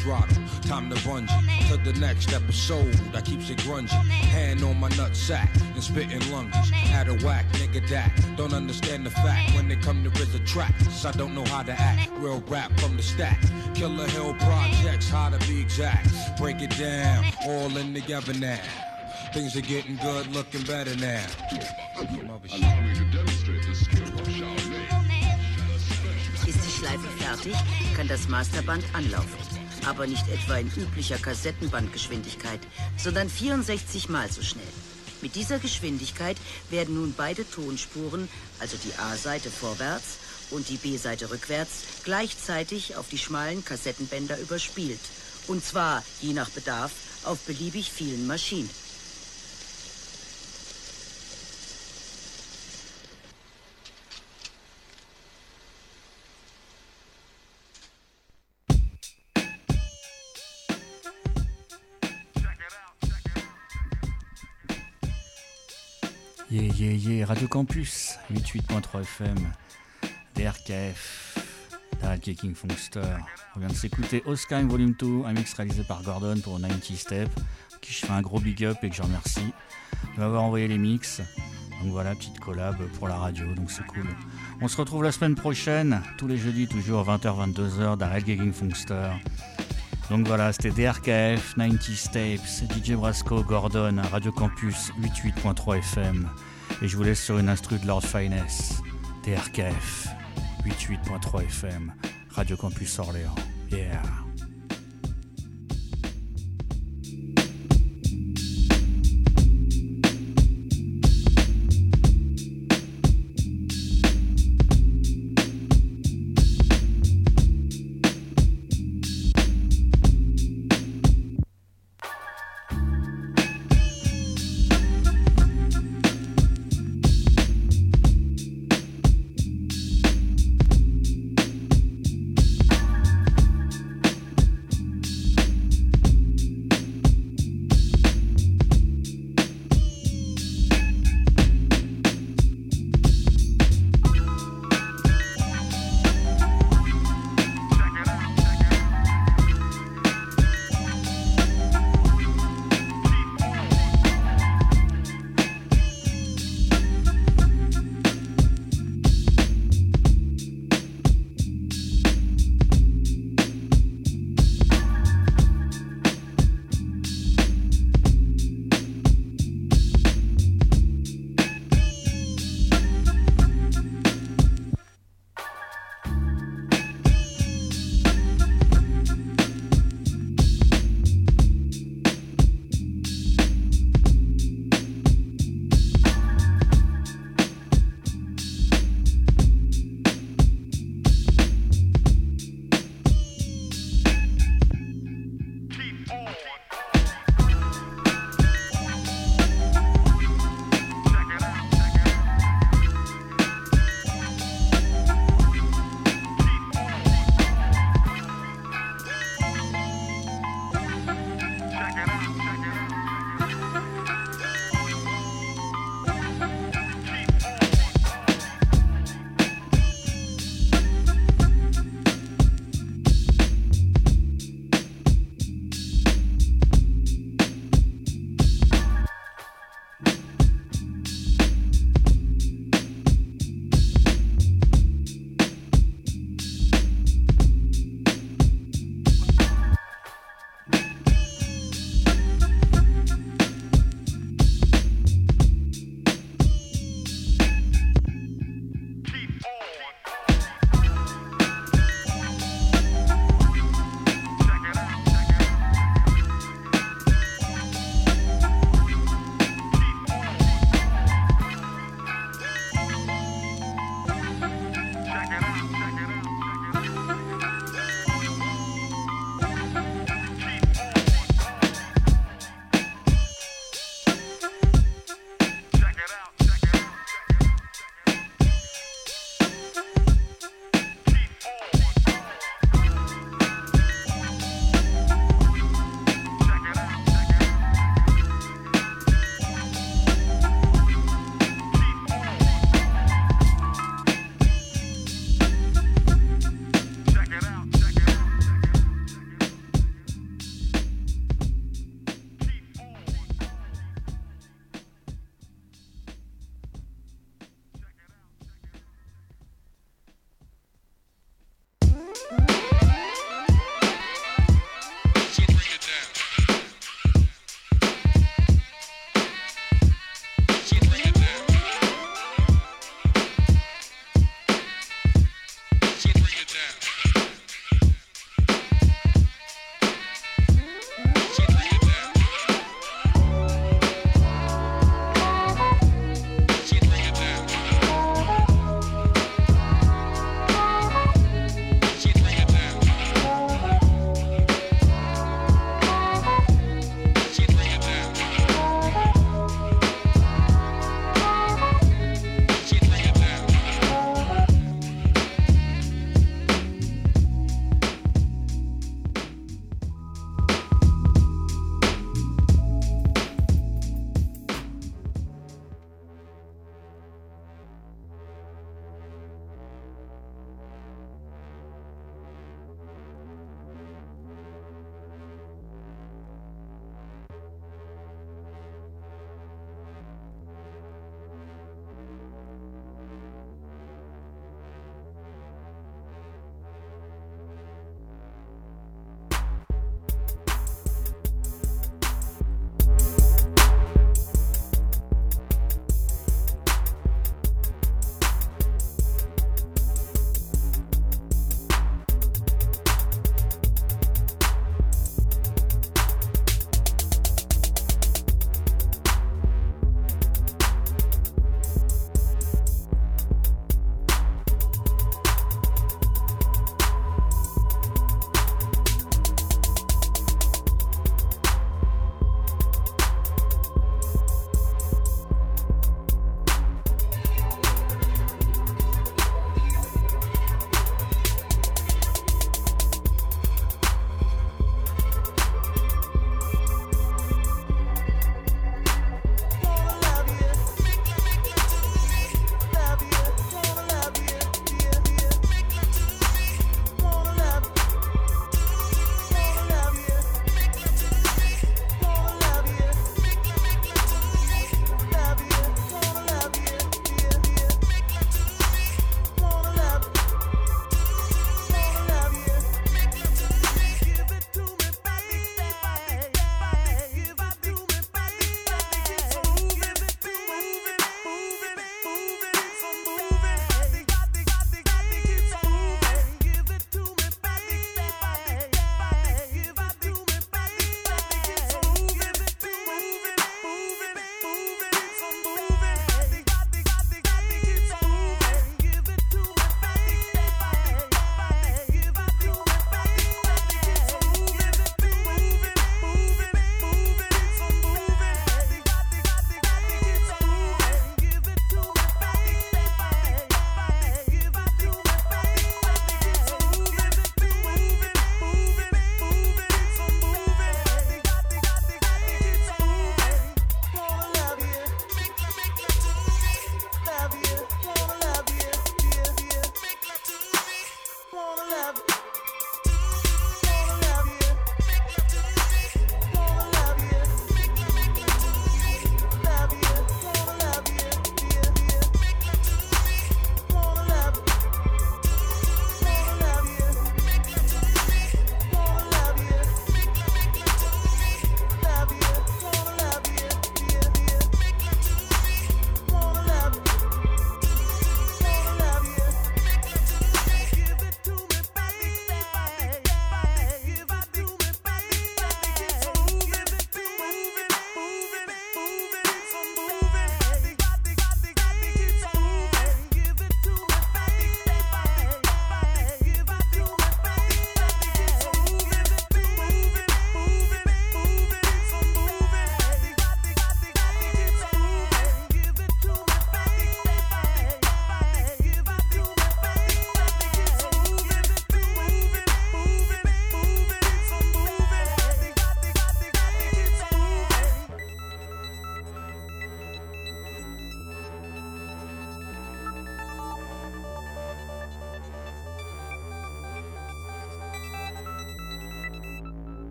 [0.00, 0.36] throttle.
[0.62, 1.26] Time to run
[1.68, 2.94] to the next episode.
[3.14, 3.88] I keeps it grungy.
[3.88, 6.70] Hand on my nut sack and spitting lunges.
[6.70, 8.10] Had a whack, nigga that.
[8.36, 11.04] Don't understand the fact when they come to RZA tracks.
[11.04, 12.10] I don't know how to act.
[12.18, 13.40] Real rap from the stack.
[13.74, 16.08] Killer Hill projects, how to be exact.
[16.38, 18.60] Break it down, all in together now.
[19.32, 21.24] Things are getting good, looking better now.
[21.96, 25.06] Allow me to demonstrate the skill of Shaolin.
[26.46, 27.56] Ist die Schleife fertig,
[27.96, 29.55] kann das Masterband anlaufen.
[29.86, 32.60] Aber nicht etwa in üblicher Kassettenbandgeschwindigkeit,
[32.98, 34.64] sondern 64 Mal so schnell.
[35.22, 36.36] Mit dieser Geschwindigkeit
[36.70, 40.18] werden nun beide Tonspuren, also die A-Seite vorwärts
[40.50, 45.00] und die B-Seite rückwärts, gleichzeitig auf die schmalen Kassettenbänder überspielt.
[45.46, 46.92] Und zwar, je nach Bedarf,
[47.24, 48.70] auf beliebig vielen Maschinen.
[66.56, 69.36] Yeah, yeah, yeah, Radio Campus, 88.3 FM,
[70.34, 71.38] DRKF,
[72.00, 73.02] Darrell King Funkster.
[73.54, 77.28] On vient de s'écouter Oskine Volume 2, un mix réalisé par Gordon pour 90 Step,
[77.82, 79.52] qui je fais un gros big up et que je remercie
[80.14, 81.20] de m'avoir envoyé les mix.
[81.82, 84.06] Donc voilà, petite collab pour la radio, donc c'est cool.
[84.62, 89.10] On se retrouve la semaine prochaine, tous les jeudis, toujours 20h-22h, Darrell King Funkster.
[90.10, 96.28] Donc voilà, c'était DRKF, 90 Tapes, DJ Brasco, Gordon, Radio Campus 88.3 FM.
[96.82, 98.82] Et je vous laisse sur une instru de Lord Finesse.
[99.24, 100.08] DRKF,
[100.64, 101.92] 88.3 FM,
[102.30, 103.34] Radio Campus Orléans.
[103.72, 104.25] Yeah.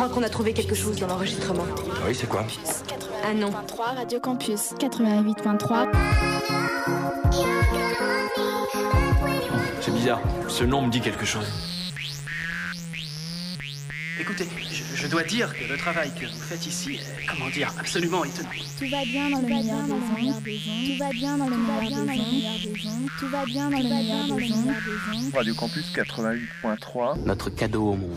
[0.00, 1.66] Crois qu'on a trouvé quelque chose dans l'enregistrement.
[2.06, 2.46] Oui, c'est quoi
[3.22, 3.52] Un nom.
[3.66, 5.90] 3 Radio Campus 88.3.
[9.82, 10.22] C'est bizarre.
[10.48, 11.44] Ce nom me dit quelque chose.
[14.18, 17.70] Écoutez, je, je dois dire que le travail que vous faites ici est, comment dire,
[17.78, 18.48] absolument étonnant.
[18.78, 20.32] Tout va bien dans le meilleur des ondes.
[20.88, 23.08] Tout va bien dans le meilleur des ondes.
[23.18, 25.34] Tout va bien dans le meilleur des ondes.
[25.34, 27.22] Radio Campus 88.3.
[27.26, 28.16] Notre cadeau au monde.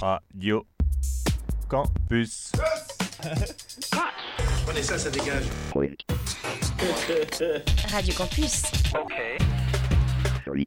[0.00, 0.66] Radio
[1.68, 2.52] Campus.
[4.66, 5.44] Prenez ça, ça dégage.
[7.90, 8.62] Radio Campus.
[8.94, 9.14] Ok.
[10.44, 10.66] Joli.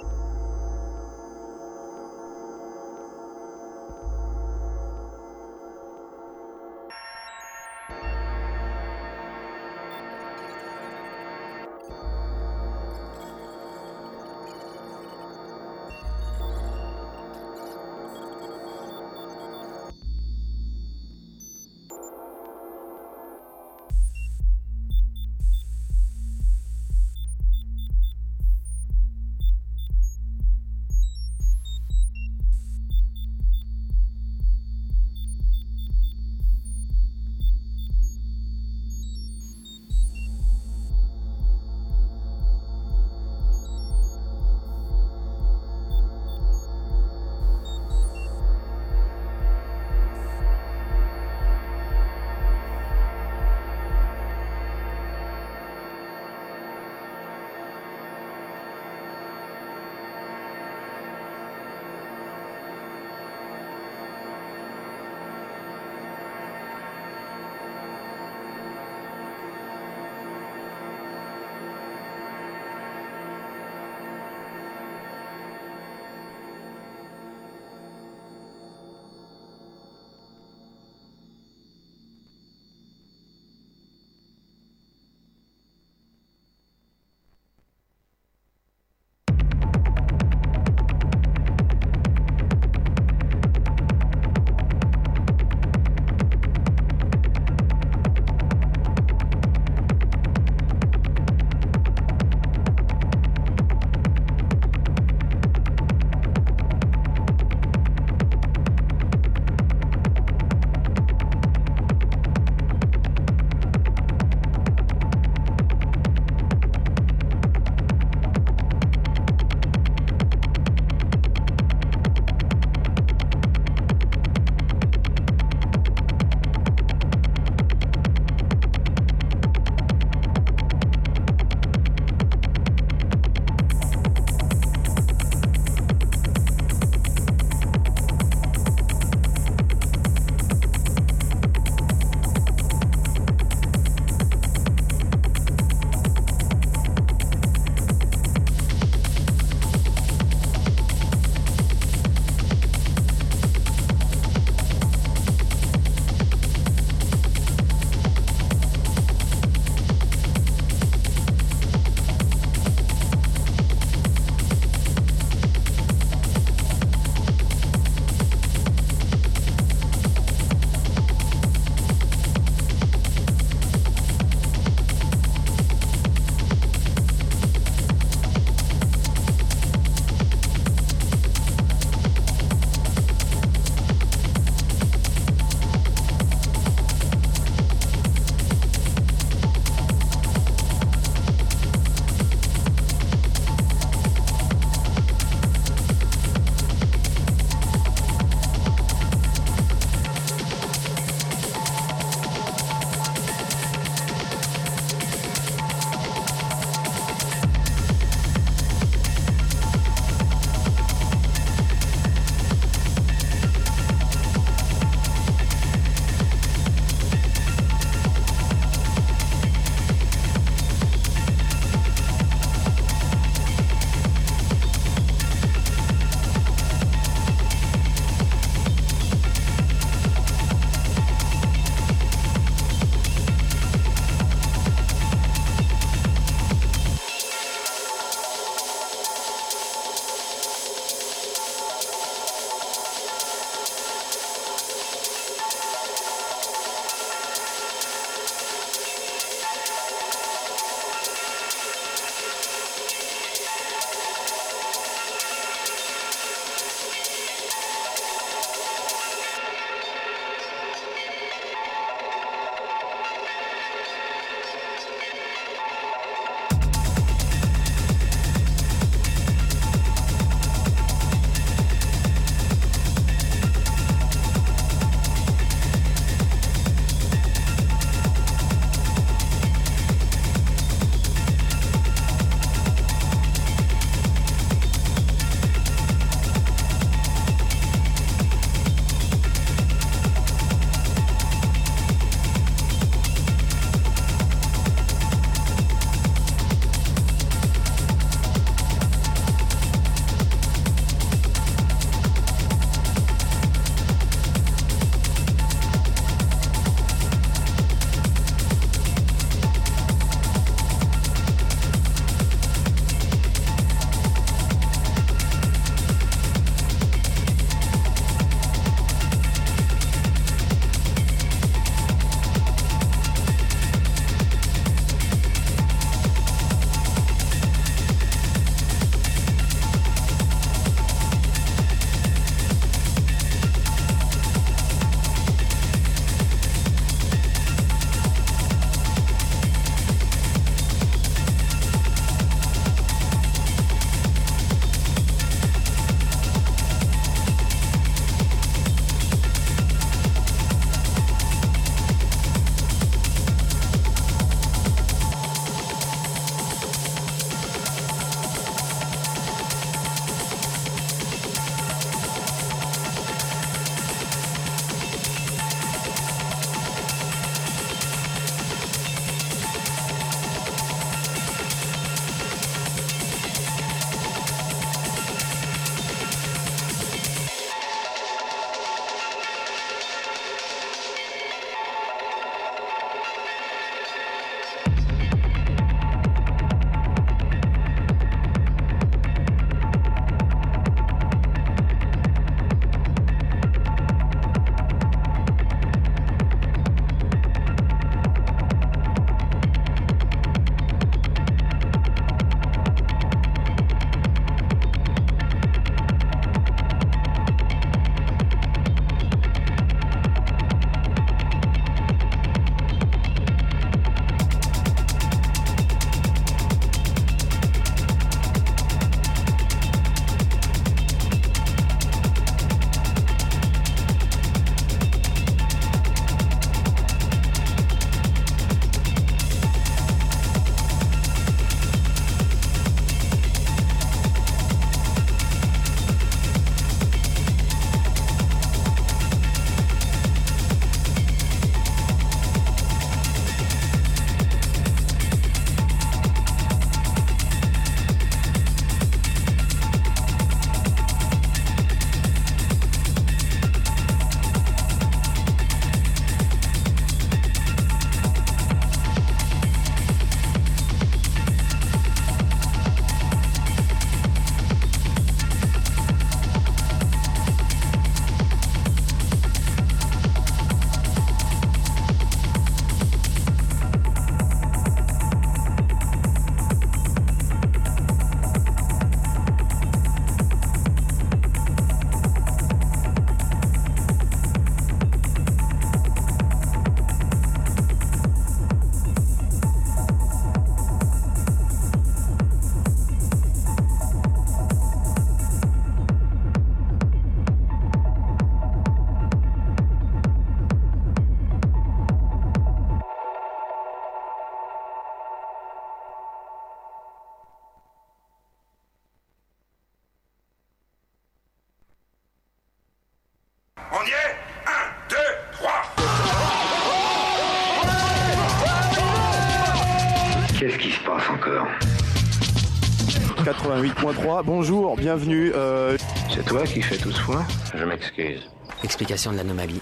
[523.61, 524.23] 88.3.
[524.25, 525.31] Bonjour, bienvenue.
[525.35, 525.77] Euh...
[526.09, 527.23] C'est toi qui fais tout ce foin
[527.55, 528.27] Je m'excuse.
[528.63, 529.61] Explication de l'anomalie.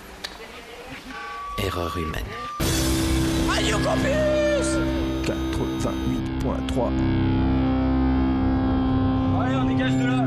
[1.62, 2.24] Erreur humaine.
[3.50, 4.78] Radio Campus
[5.26, 6.92] 88.3.
[9.42, 10.19] Allez, on dégage de là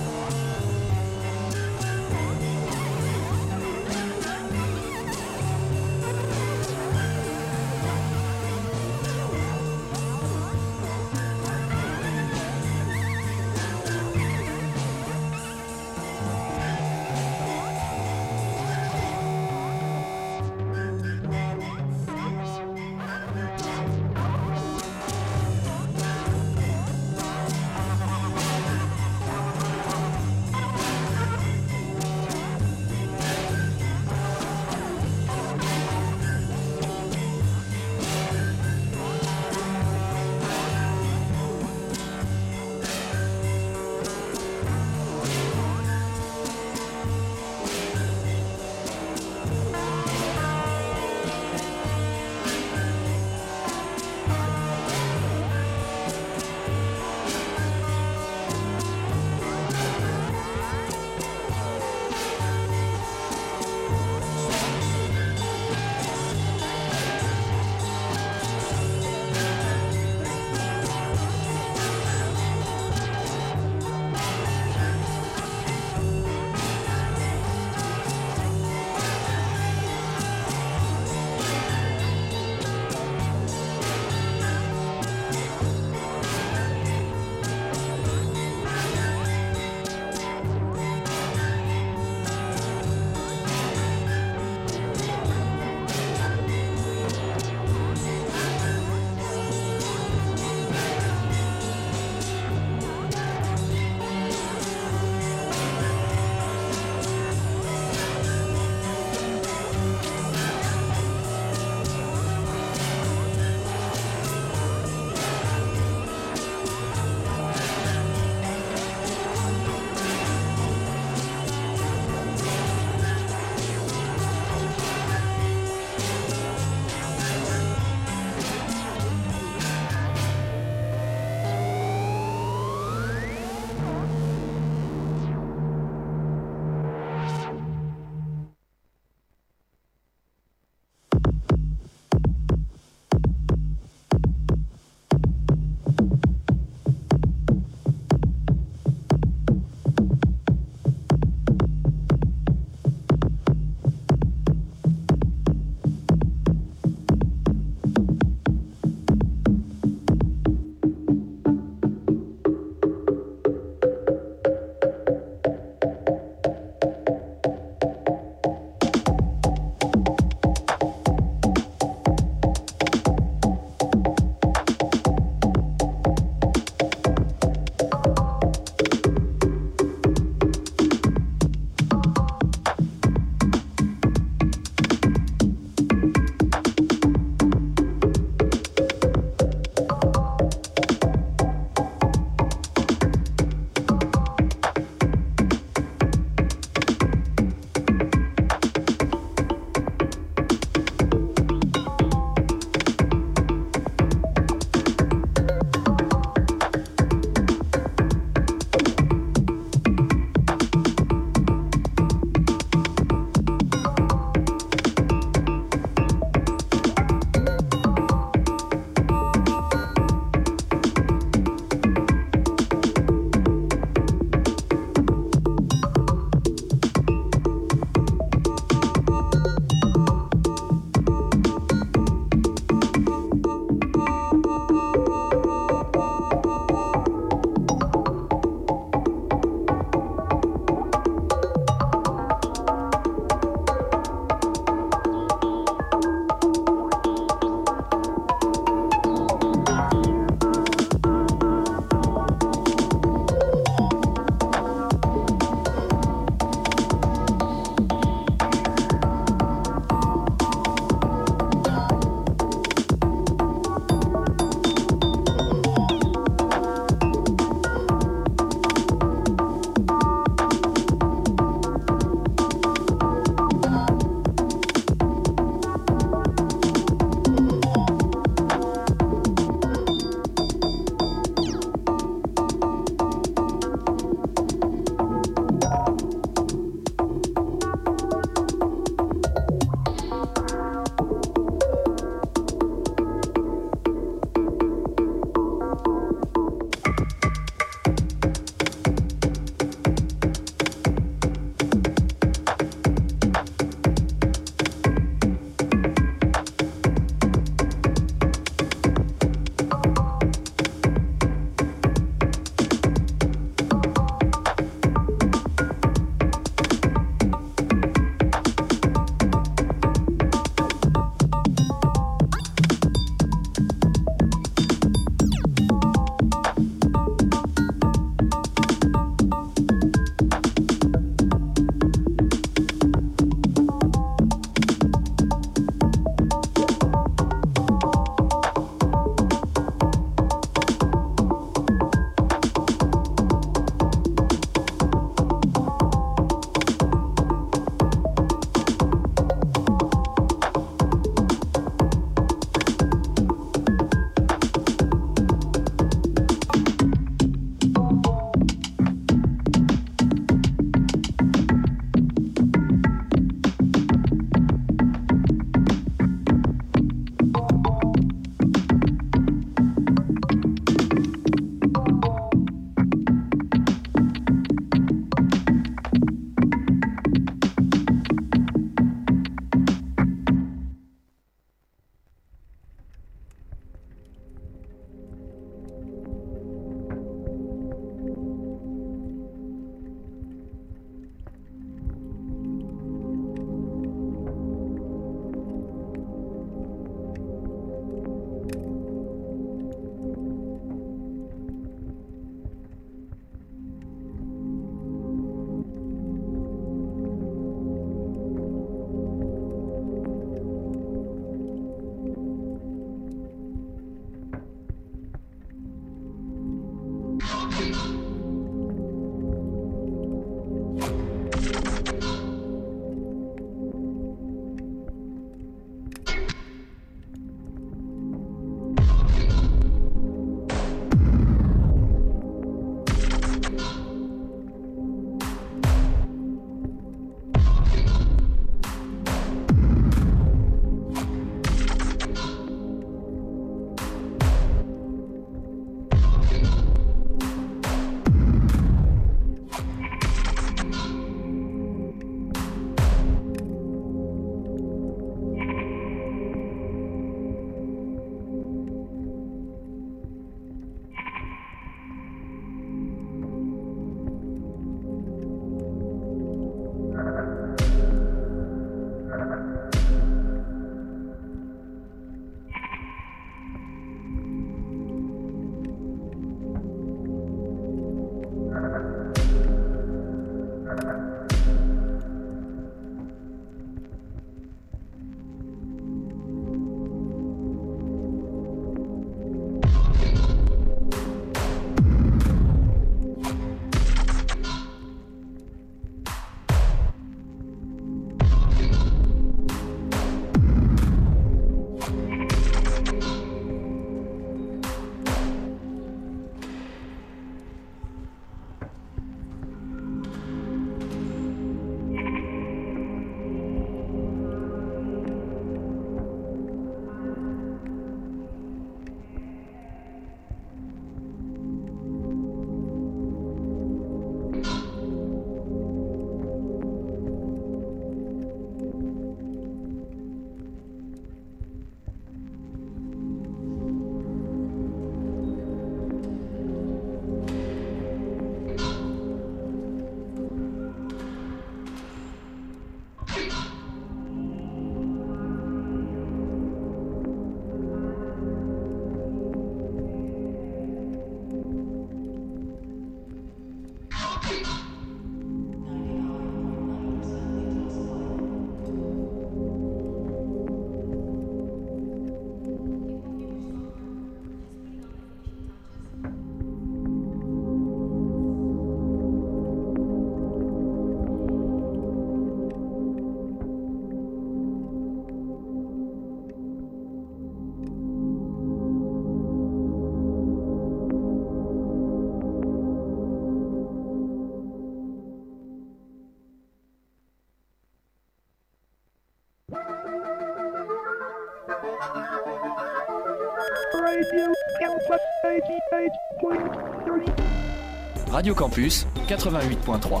[598.16, 600.00] Radio Campus 88.3.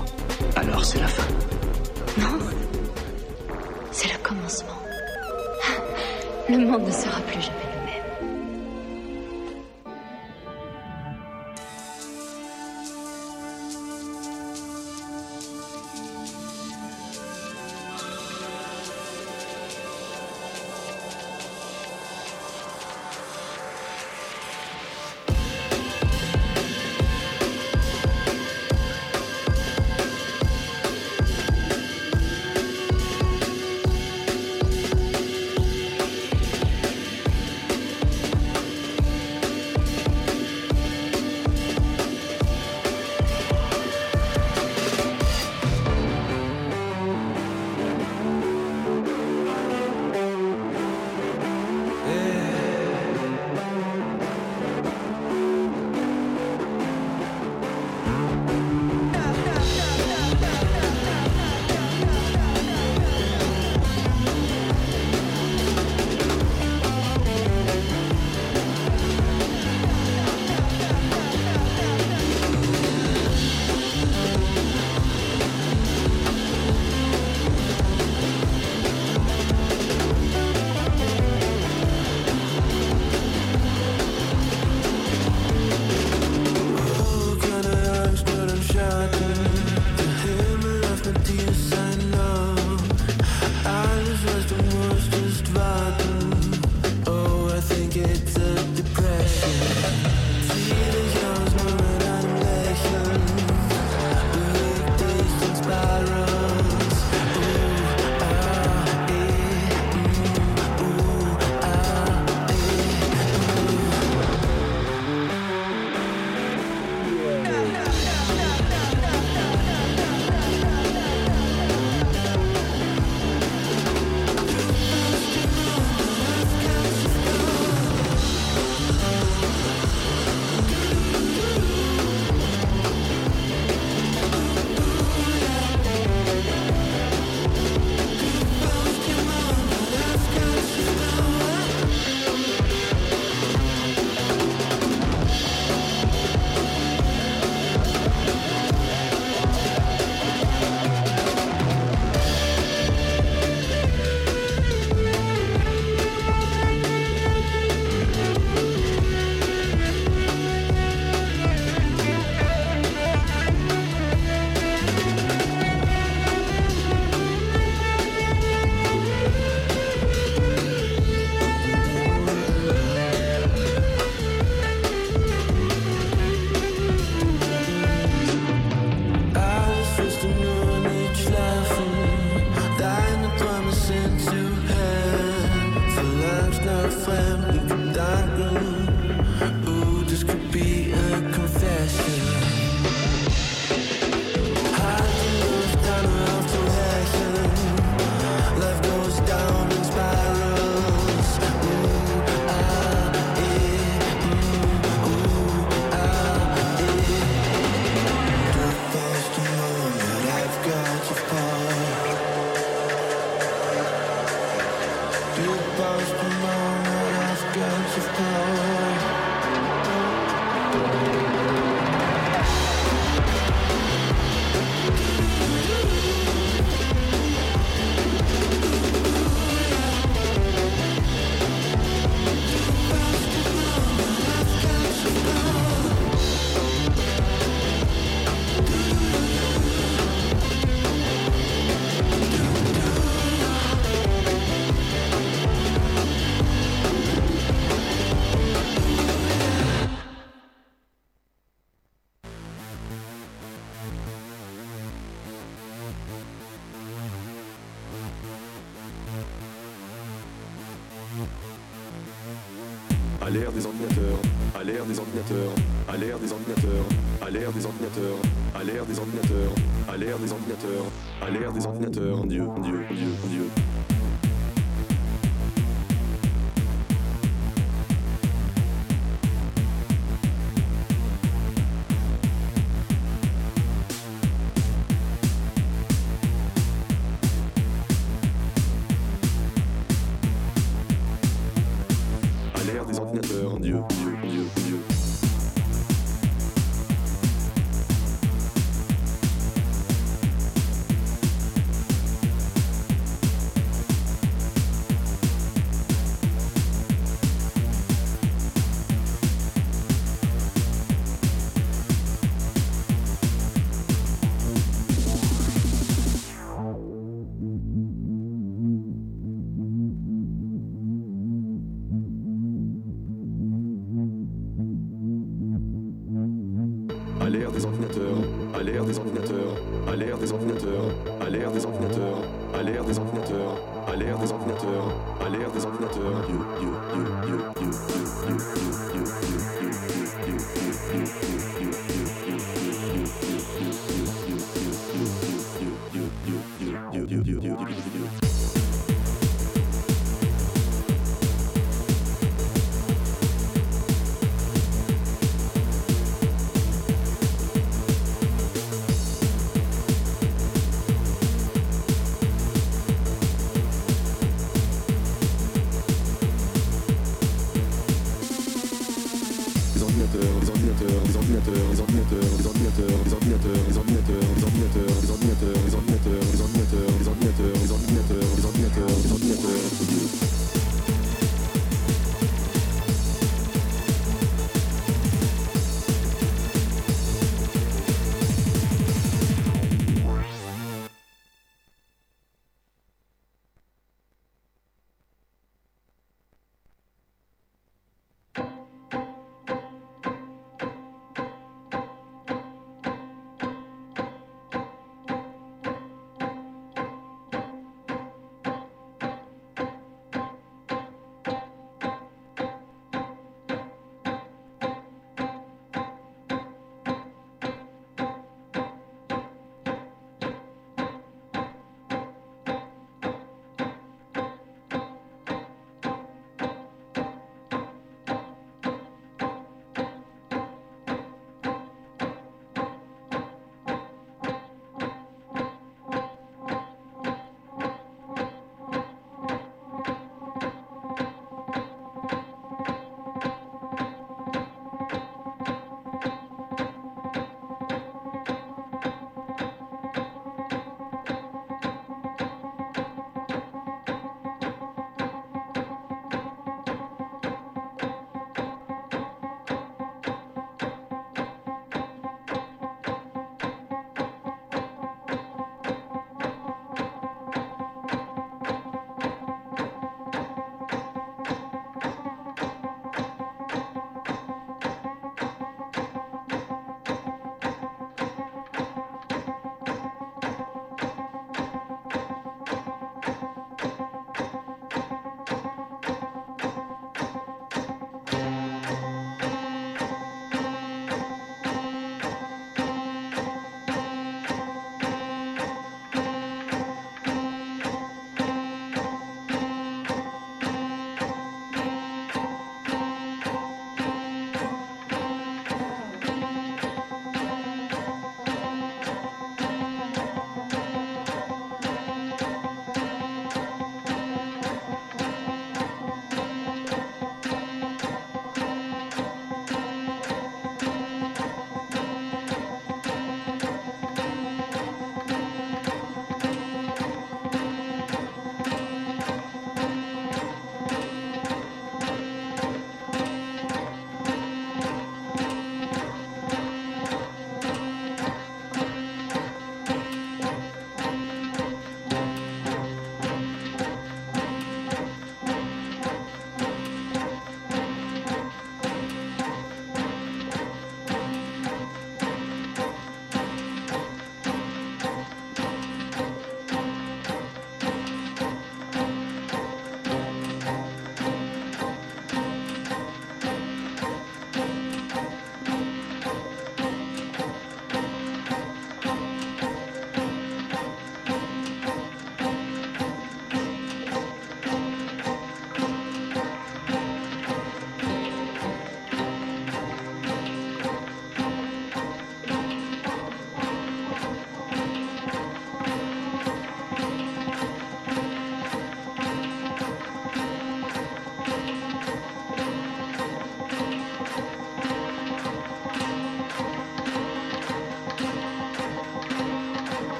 [0.56, 1.22] Alors c'est la fin.
[2.18, 2.38] Non.
[3.92, 4.72] C'est le commencement.
[6.48, 7.65] Le monde ne sera plus jamais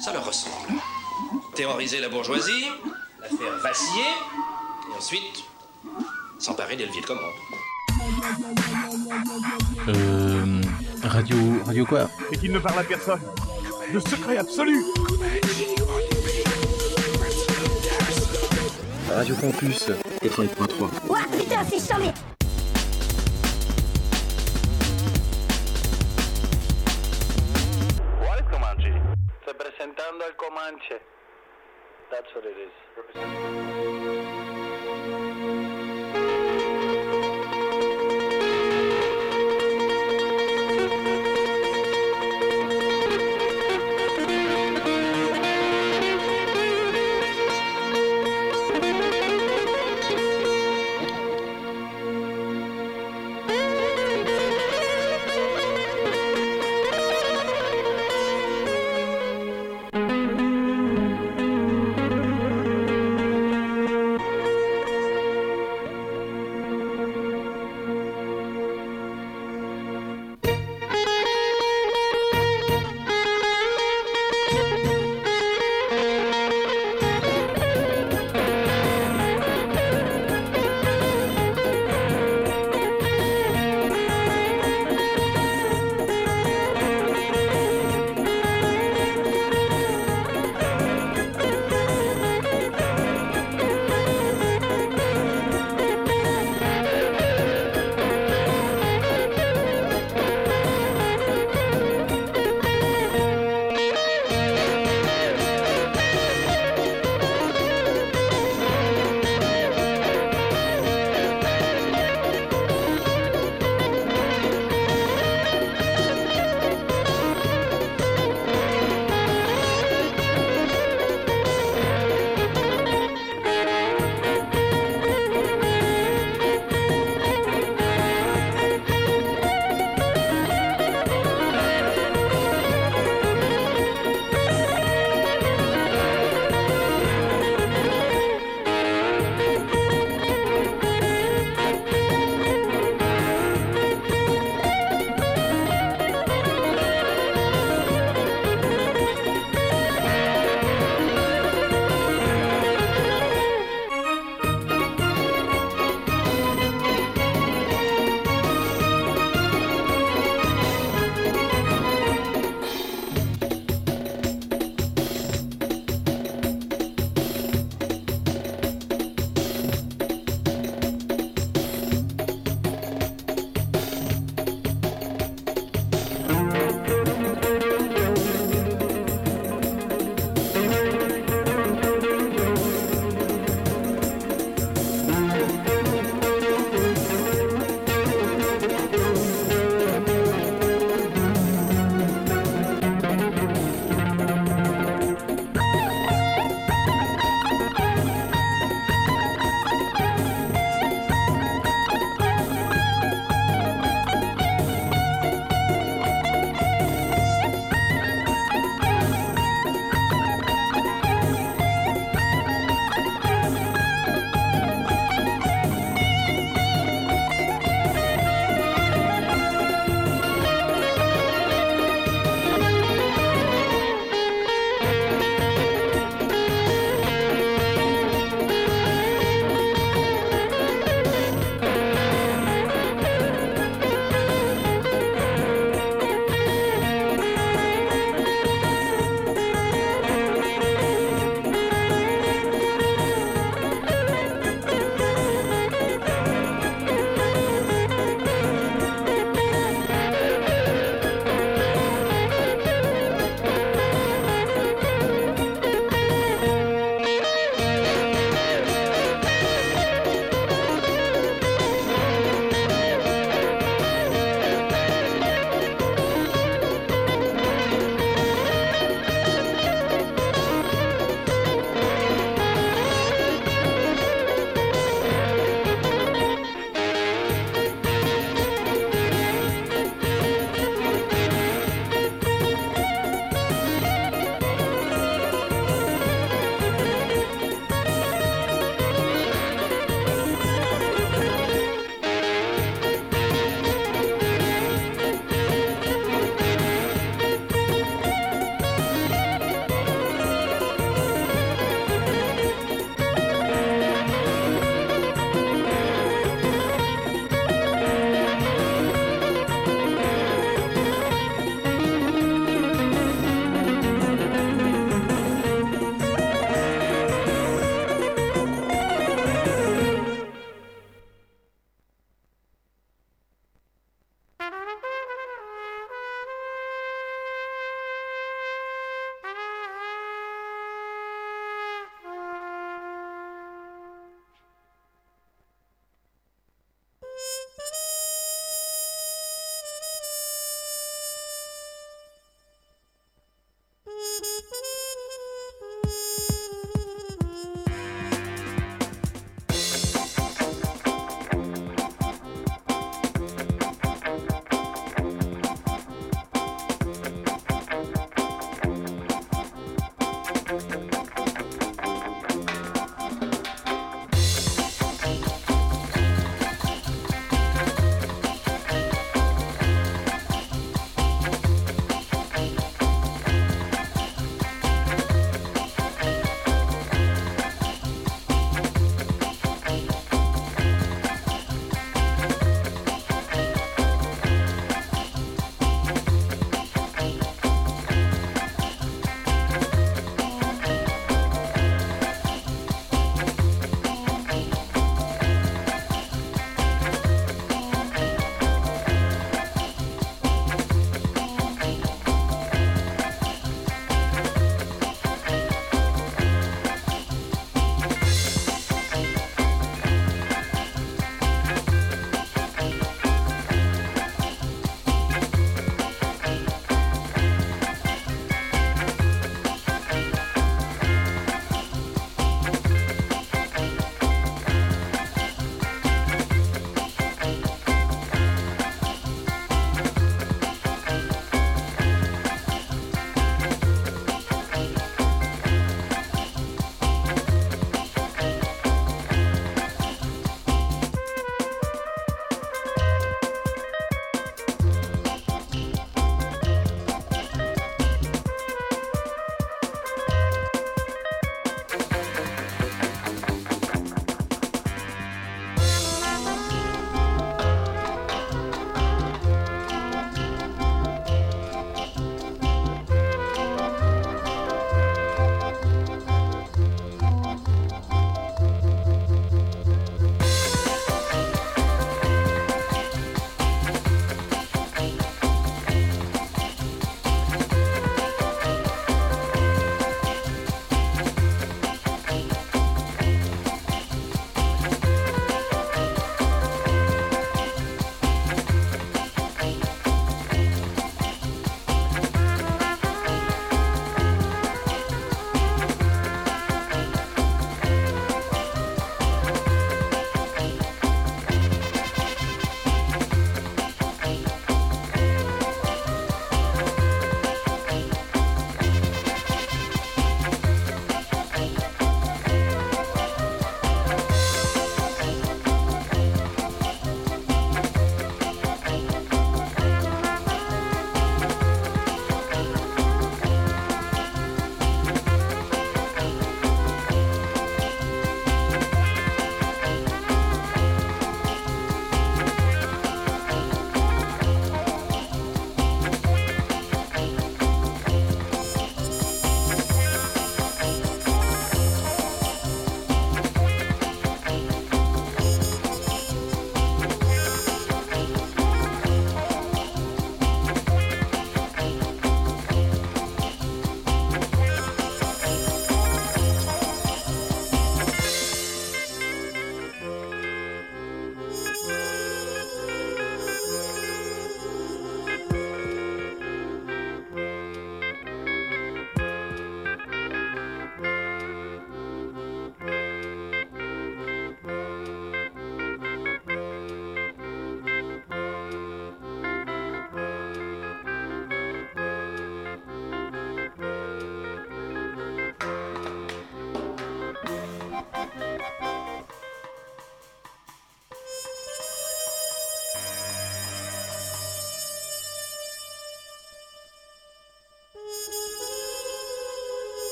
[0.00, 0.54] ça leur ressemble.
[1.54, 2.66] Terroriser la bourgeoisie,
[3.20, 4.14] la faire vaciller,
[4.90, 5.44] et ensuite
[6.38, 7.24] s'emparer des leviers de commande.
[9.88, 10.60] Euh,
[11.02, 11.36] radio,
[11.66, 12.08] radio quoi?
[12.32, 13.20] Et qu'il ne parle à personne.
[13.92, 14.84] Le secret absolu.
[19.14, 19.90] Radio Campus
[20.22, 20.88] 88.3.
[21.08, 22.12] Ouah, putain, c'est charmé